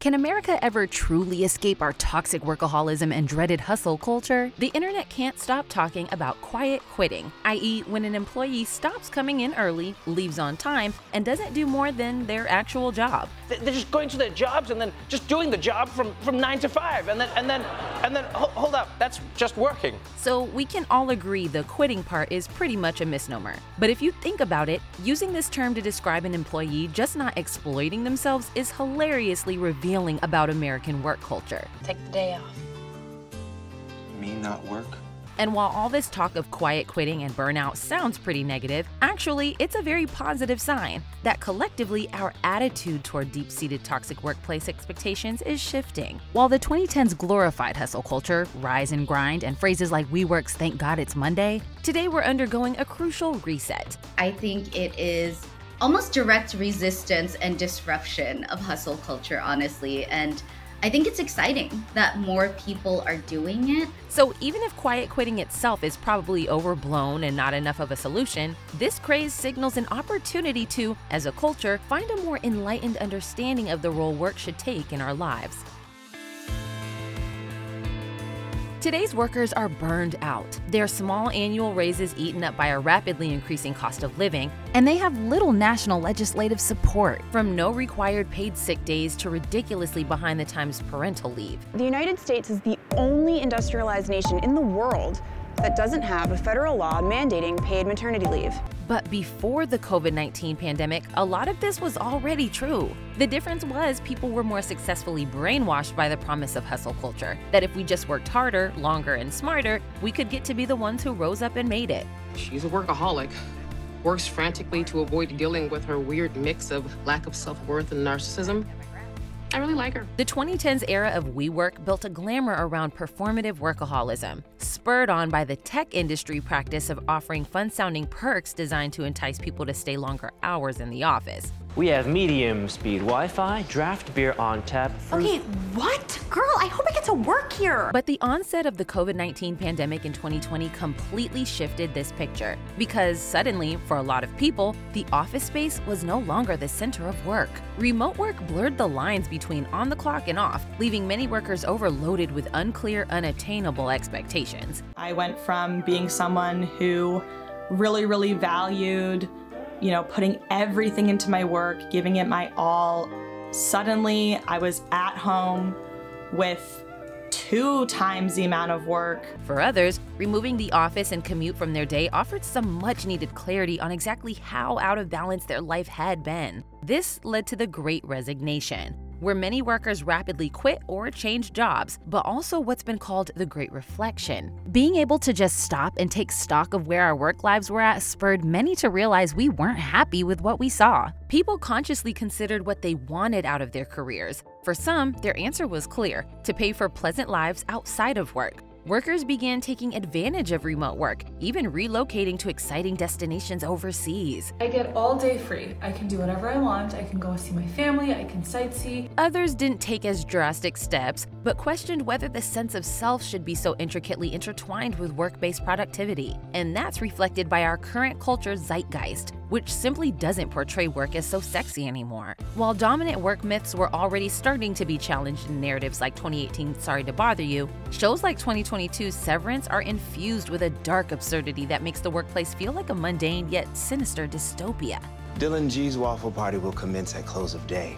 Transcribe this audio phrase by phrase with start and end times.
[0.00, 4.50] Can America ever truly escape our toxic workaholism and dreaded hustle culture?
[4.56, 9.52] The internet can't stop talking about quiet quitting, i.e., when an employee stops coming in
[9.56, 13.28] early, leaves on time, and doesn't do more than their actual job.
[13.50, 16.60] They're just going to their jobs and then just doing the job from, from nine
[16.60, 17.62] to five, and then and then
[18.02, 20.00] and then hold up, that's just working.
[20.16, 23.54] So we can all agree the quitting part is pretty much a misnomer.
[23.78, 27.36] But if you think about it, using this term to describe an employee just not
[27.36, 31.66] exploiting themselves is hilariously revealing revealing about American work culture.
[31.82, 32.56] Take the day off.
[34.20, 34.86] Me not work?
[35.38, 39.74] And while all this talk of quiet quitting and burnout sounds pretty negative, actually, it's
[39.74, 45.58] a very positive sign that collectively our attitude toward deep seated toxic workplace expectations is
[45.58, 46.20] shifting.
[46.34, 50.76] While the 2010s glorified hustle culture, rise and grind, and phrases like "We WeWork's Thank
[50.76, 53.96] God It's Monday, today we're undergoing a crucial reset.
[54.18, 55.44] I think it is
[55.80, 60.04] almost direct resistance and disruption of hustle culture, honestly.
[60.06, 60.42] And
[60.82, 63.88] I think it's exciting that more people are doing it.
[64.08, 68.56] So, even if quiet quitting itself is probably overblown and not enough of a solution,
[68.78, 73.82] this craze signals an opportunity to, as a culture, find a more enlightened understanding of
[73.82, 75.64] the role work should take in our lives.
[78.80, 83.74] Today's workers are burned out, their small annual raises eaten up by a rapidly increasing
[83.74, 88.82] cost of living, and they have little national legislative support, from no required paid sick
[88.86, 91.58] days to ridiculously behind the times parental leave.
[91.74, 95.20] The United States is the only industrialized nation in the world
[95.56, 98.54] that doesn't have a federal law mandating paid maternity leave.
[98.90, 102.90] But before the COVID 19 pandemic, a lot of this was already true.
[103.18, 107.62] The difference was people were more successfully brainwashed by the promise of hustle culture that
[107.62, 111.04] if we just worked harder, longer, and smarter, we could get to be the ones
[111.04, 112.04] who rose up and made it.
[112.34, 113.30] She's a workaholic.
[114.02, 118.04] Works frantically to avoid dealing with her weird mix of lack of self worth and
[118.04, 118.66] narcissism.
[119.52, 120.06] I really like her.
[120.16, 125.56] The 2010s era of WeWork built a glamour around performative workaholism, spurred on by the
[125.56, 130.30] tech industry practice of offering fun sounding perks designed to entice people to stay longer
[130.42, 131.52] hours in the office.
[131.76, 134.90] We have medium speed Wi Fi, draft beer on tap.
[135.02, 135.24] Fruit.
[135.24, 135.38] Okay,
[135.74, 136.18] what?
[136.28, 137.90] Girl, I hope I get to work here.
[137.92, 143.20] But the onset of the COVID 19 pandemic in 2020 completely shifted this picture because
[143.20, 147.24] suddenly, for a lot of people, the office space was no longer the center of
[147.24, 147.50] work.
[147.78, 152.32] Remote work blurred the lines between on the clock and off, leaving many workers overloaded
[152.32, 154.82] with unclear, unattainable expectations.
[154.96, 157.22] I went from being someone who
[157.70, 159.28] really, really valued
[159.80, 163.10] you know, putting everything into my work, giving it my all.
[163.50, 165.74] Suddenly, I was at home
[166.32, 166.84] with
[167.30, 169.24] two times the amount of work.
[169.44, 173.80] For others, removing the office and commute from their day offered some much needed clarity
[173.80, 176.62] on exactly how out of balance their life had been.
[176.82, 182.26] This led to the Great Resignation where many workers rapidly quit or change jobs, but
[182.26, 184.50] also what's been called the Great Reflection.
[184.72, 188.02] Being able to just stop and take stock of where our work lives were at
[188.02, 191.10] spurred many to realize we weren't happy with what we saw.
[191.28, 194.42] People consciously considered what they wanted out of their careers.
[194.64, 198.62] For some, their answer was clear to pay for pleasant lives outside of work.
[198.86, 204.54] Workers began taking advantage of remote work, even relocating to exciting destinations overseas.
[204.58, 205.76] I get all day free.
[205.82, 206.94] I can do whatever I want.
[206.94, 209.10] I can go see my family, I can sightsee.
[209.18, 213.54] Others didn't take as drastic steps, but questioned whether the sense of self should be
[213.54, 216.34] so intricately intertwined with work based productivity.
[216.54, 221.40] And that's reflected by our current culture's zeitgeist, which simply doesn't portray work as so
[221.40, 222.34] sexy anymore.
[222.54, 227.04] While dominant work myths were already starting to be challenged in narratives like 2018 Sorry
[227.04, 232.00] to Bother You, shows like 2022's Severance are infused with a dark absurdity that makes
[232.00, 235.02] the workplace feel like a mundane yet sinister dystopia.
[235.36, 237.96] Dylan G's Waffle Party will commence at close of day.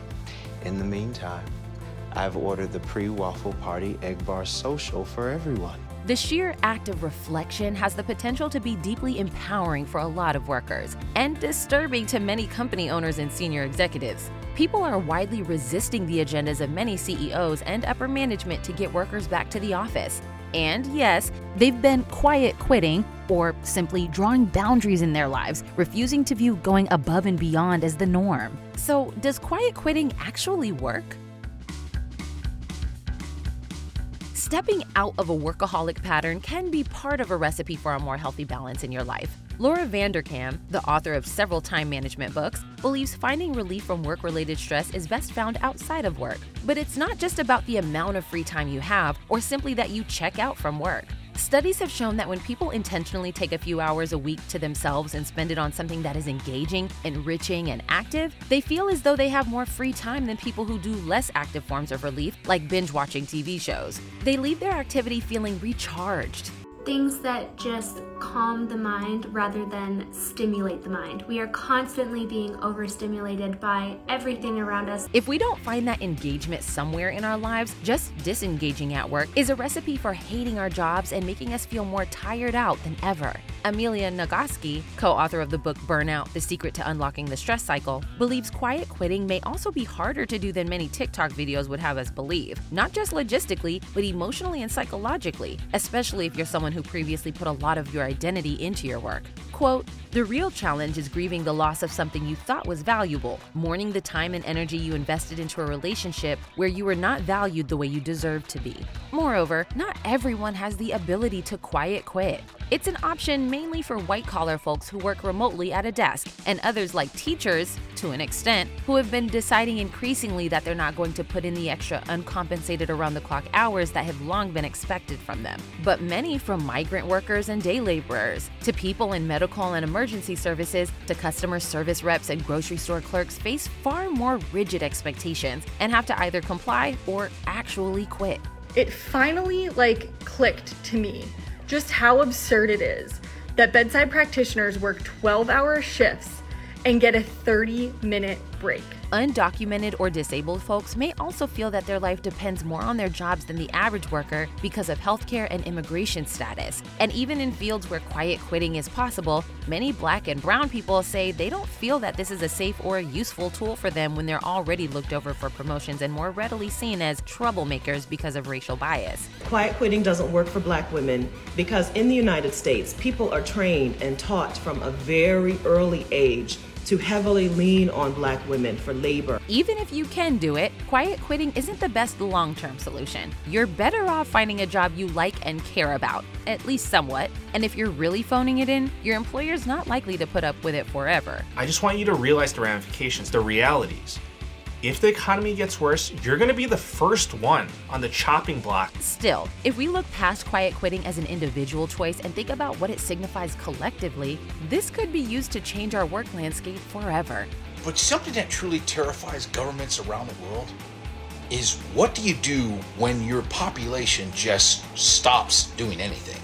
[0.64, 1.44] In the meantime,
[2.14, 5.80] I've ordered the pre-waffle party egg bar social for everyone.
[6.04, 10.34] The sheer act of reflection has the potential to be deeply empowering for a lot
[10.34, 14.28] of workers and disturbing to many company owners and senior executives.
[14.56, 19.28] People are widely resisting the agendas of many CEOs and upper management to get workers
[19.28, 20.20] back to the office.
[20.54, 26.34] And yes, they've been quiet quitting or simply drawing boundaries in their lives, refusing to
[26.34, 28.58] view going above and beyond as the norm.
[28.76, 31.16] So, does quiet quitting actually work?
[34.52, 38.18] Stepping out of a workaholic pattern can be part of a recipe for a more
[38.18, 39.34] healthy balance in your life.
[39.58, 44.58] Laura Vanderkam, the author of several time management books, believes finding relief from work related
[44.58, 46.38] stress is best found outside of work.
[46.66, 49.88] But it's not just about the amount of free time you have or simply that
[49.88, 51.06] you check out from work.
[51.36, 55.14] Studies have shown that when people intentionally take a few hours a week to themselves
[55.14, 59.16] and spend it on something that is engaging, enriching, and active, they feel as though
[59.16, 62.68] they have more free time than people who do less active forms of relief, like
[62.68, 64.00] binge watching TV shows.
[64.24, 66.50] They leave their activity feeling recharged.
[66.84, 71.24] Things that just calm the mind rather than stimulate the mind.
[71.28, 75.08] We are constantly being overstimulated by everything around us.
[75.12, 79.48] If we don't find that engagement somewhere in our lives, just disengaging at work is
[79.50, 83.32] a recipe for hating our jobs and making us feel more tired out than ever.
[83.64, 88.02] Amelia Nagoski, co author of the book Burnout The Secret to Unlocking the Stress Cycle,
[88.18, 91.98] believes quiet quitting may also be harder to do than many TikTok videos would have
[91.98, 97.32] us believe, not just logistically, but emotionally and psychologically, especially if you're someone who previously
[97.32, 99.22] put a lot of your identity into your work.
[99.62, 103.92] Quote, the real challenge is grieving the loss of something you thought was valuable, mourning
[103.92, 107.76] the time and energy you invested into a relationship where you were not valued the
[107.76, 108.76] way you deserved to be.
[109.12, 112.42] Moreover, not everyone has the ability to quiet quit.
[112.70, 116.58] It's an option mainly for white collar folks who work remotely at a desk, and
[116.62, 121.12] others like teachers, to an extent, who have been deciding increasingly that they're not going
[121.14, 125.18] to put in the extra uncompensated around the clock hours that have long been expected
[125.20, 125.60] from them.
[125.84, 130.90] But many, from migrant workers and day laborers to people in medical and emergency services
[131.06, 136.06] to customer service reps and grocery store clerks, face far more rigid expectations and have
[136.06, 138.40] to either comply or actually quit.
[138.74, 141.24] It finally like clicked to me
[141.66, 143.20] just how absurd it is
[143.56, 146.42] that bedside practitioners work 12 hour shifts
[146.84, 148.82] and get a 30 minute break.
[149.12, 153.44] Undocumented or disabled folks may also feel that their life depends more on their jobs
[153.44, 156.82] than the average worker because of healthcare and immigration status.
[156.98, 161.30] And even in fields where quiet quitting is possible, many black and brown people say
[161.30, 164.42] they don't feel that this is a safe or useful tool for them when they're
[164.42, 169.28] already looked over for promotions and more readily seen as troublemakers because of racial bias.
[169.44, 174.00] Quiet quitting doesn't work for black women because in the United States, people are trained
[174.00, 176.56] and taught from a very early age
[176.86, 179.40] to heavily lean on black women for labor.
[179.48, 183.32] Even if you can do it, quiet quitting isn't the best long term solution.
[183.46, 187.30] You're better off finding a job you like and care about, at least somewhat.
[187.54, 190.74] And if you're really phoning it in, your employer's not likely to put up with
[190.74, 191.44] it forever.
[191.56, 194.18] I just want you to realize the ramifications, the realities
[194.82, 198.60] if the economy gets worse, you're going to be the first one on the chopping
[198.60, 198.92] block.
[198.98, 202.90] Still, if we look past quiet quitting as an individual choice and think about what
[202.90, 207.46] it signifies collectively, this could be used to change our work landscape forever.
[207.84, 210.72] But something that truly terrifies governments around the world
[211.48, 216.40] is what do you do when your population just stops doing anything?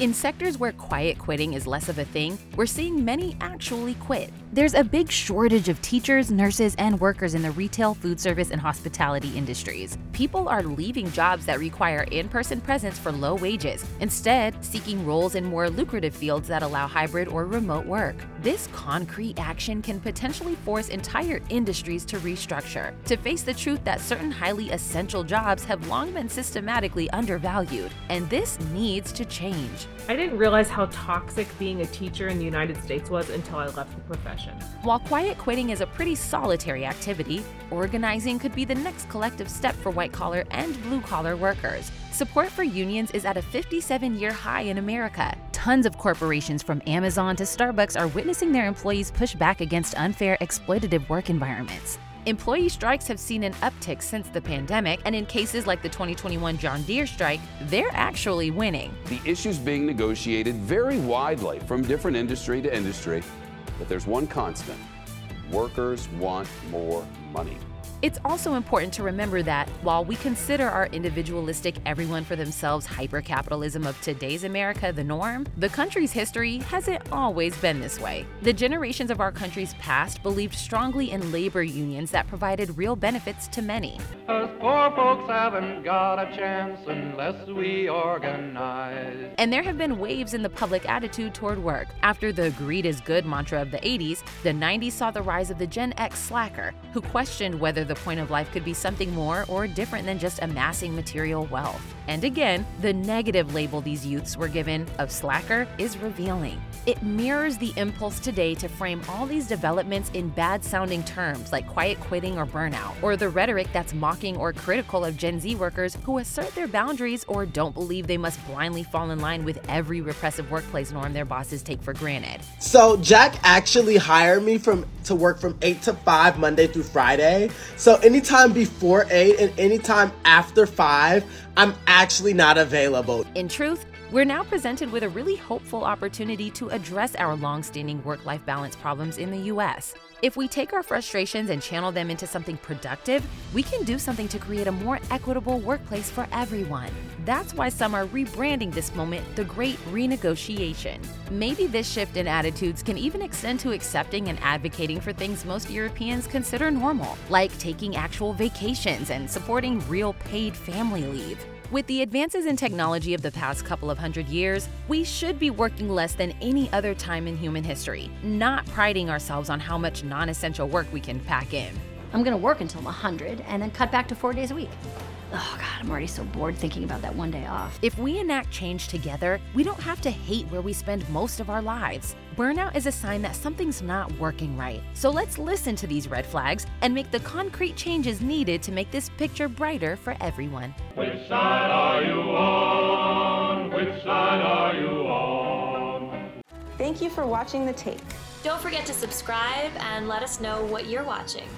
[0.00, 4.32] In sectors where quiet quitting is less of a thing, we're seeing many actually quit.
[4.54, 8.60] There's a big shortage of teachers, nurses, and workers in the retail, food service, and
[8.60, 9.96] hospitality industries.
[10.12, 15.36] People are leaving jobs that require in person presence for low wages, instead, seeking roles
[15.36, 18.14] in more lucrative fields that allow hybrid or remote work.
[18.42, 24.02] This concrete action can potentially force entire industries to restructure, to face the truth that
[24.02, 29.86] certain highly essential jobs have long been systematically undervalued, and this needs to change.
[30.10, 33.68] I didn't realize how toxic being a teacher in the United States was until I
[33.68, 34.41] left the profession.
[34.82, 39.74] While quiet quitting is a pretty solitary activity, organizing could be the next collective step
[39.76, 41.92] for white collar and blue collar workers.
[42.10, 45.34] Support for unions is at a 57 year high in America.
[45.52, 50.36] Tons of corporations from Amazon to Starbucks are witnessing their employees push back against unfair,
[50.40, 51.98] exploitative work environments.
[52.24, 56.56] Employee strikes have seen an uptick since the pandemic, and in cases like the 2021
[56.56, 58.94] John Deere strike, they're actually winning.
[59.06, 63.24] The issues being negotiated vary widely from different industry to industry,
[63.78, 64.78] but there's one constant
[65.50, 67.58] workers want more money.
[68.02, 73.86] It's also important to remember that while we consider our individualistic everyone for themselves hypercapitalism
[73.86, 78.26] of today's America the norm, the country's history hasn't always been this way.
[78.42, 83.46] The generations of our country's past believed strongly in labor unions that provided real benefits
[83.46, 84.00] to many.
[84.26, 89.32] Us poor folks haven't got a chance unless we organize.
[89.38, 91.86] And there have been waves in the public attitude toward work.
[92.02, 95.58] After the greed is good mantra of the 80s, the 90s saw the rise of
[95.58, 99.44] the Gen X slacker, who questioned whether the point of life could be something more
[99.48, 101.94] or different than just amassing material wealth.
[102.08, 106.60] And again, the negative label these youths were given of slacker is revealing.
[106.84, 111.68] It mirrors the impulse today to frame all these developments in bad sounding terms like
[111.68, 115.96] quiet quitting or burnout, or the rhetoric that's mocking or critical of Gen Z workers
[116.04, 120.00] who assert their boundaries or don't believe they must blindly fall in line with every
[120.00, 122.40] repressive workplace norm their bosses take for granted.
[122.58, 127.50] So Jack actually hired me from to work from 8 to 5 Monday through Friday.
[127.76, 131.24] So anytime before 8 and anytime after 5,
[131.56, 133.26] I'm actually not available.
[133.34, 138.44] In truth, we're now presented with a really hopeful opportunity to address our long-standing work-life
[138.46, 139.94] balance problems in the US.
[140.22, 144.26] If we take our frustrations and channel them into something productive, we can do something
[144.28, 146.90] to create a more equitable workplace for everyone.
[147.26, 150.98] That's why some are rebranding this moment the Great Renegotiation.
[151.30, 155.68] Maybe this shift in attitudes can even extend to accepting and advocating for things most
[155.68, 161.44] Europeans consider normal, like taking actual vacations and supporting real paid family leave.
[161.72, 165.48] With the advances in technology of the past couple of hundred years, we should be
[165.48, 170.04] working less than any other time in human history, not priding ourselves on how much
[170.04, 171.74] non essential work we can pack in.
[172.12, 174.68] I'm gonna work until I'm 100 and then cut back to four days a week.
[175.34, 177.78] Oh God, I'm already so bored thinking about that one day off.
[177.80, 181.48] If we enact change together, we don't have to hate where we spend most of
[181.48, 182.16] our lives.
[182.36, 184.82] Burnout is a sign that something's not working right.
[184.92, 188.90] So let's listen to these red flags and make the concrete changes needed to make
[188.90, 190.74] this picture brighter for everyone.
[190.96, 193.70] Which side are you on?
[193.72, 196.42] Which side are you on?
[196.76, 198.02] Thank you for watching The Take.
[198.42, 201.48] Don't forget to subscribe and let us know what you're watching.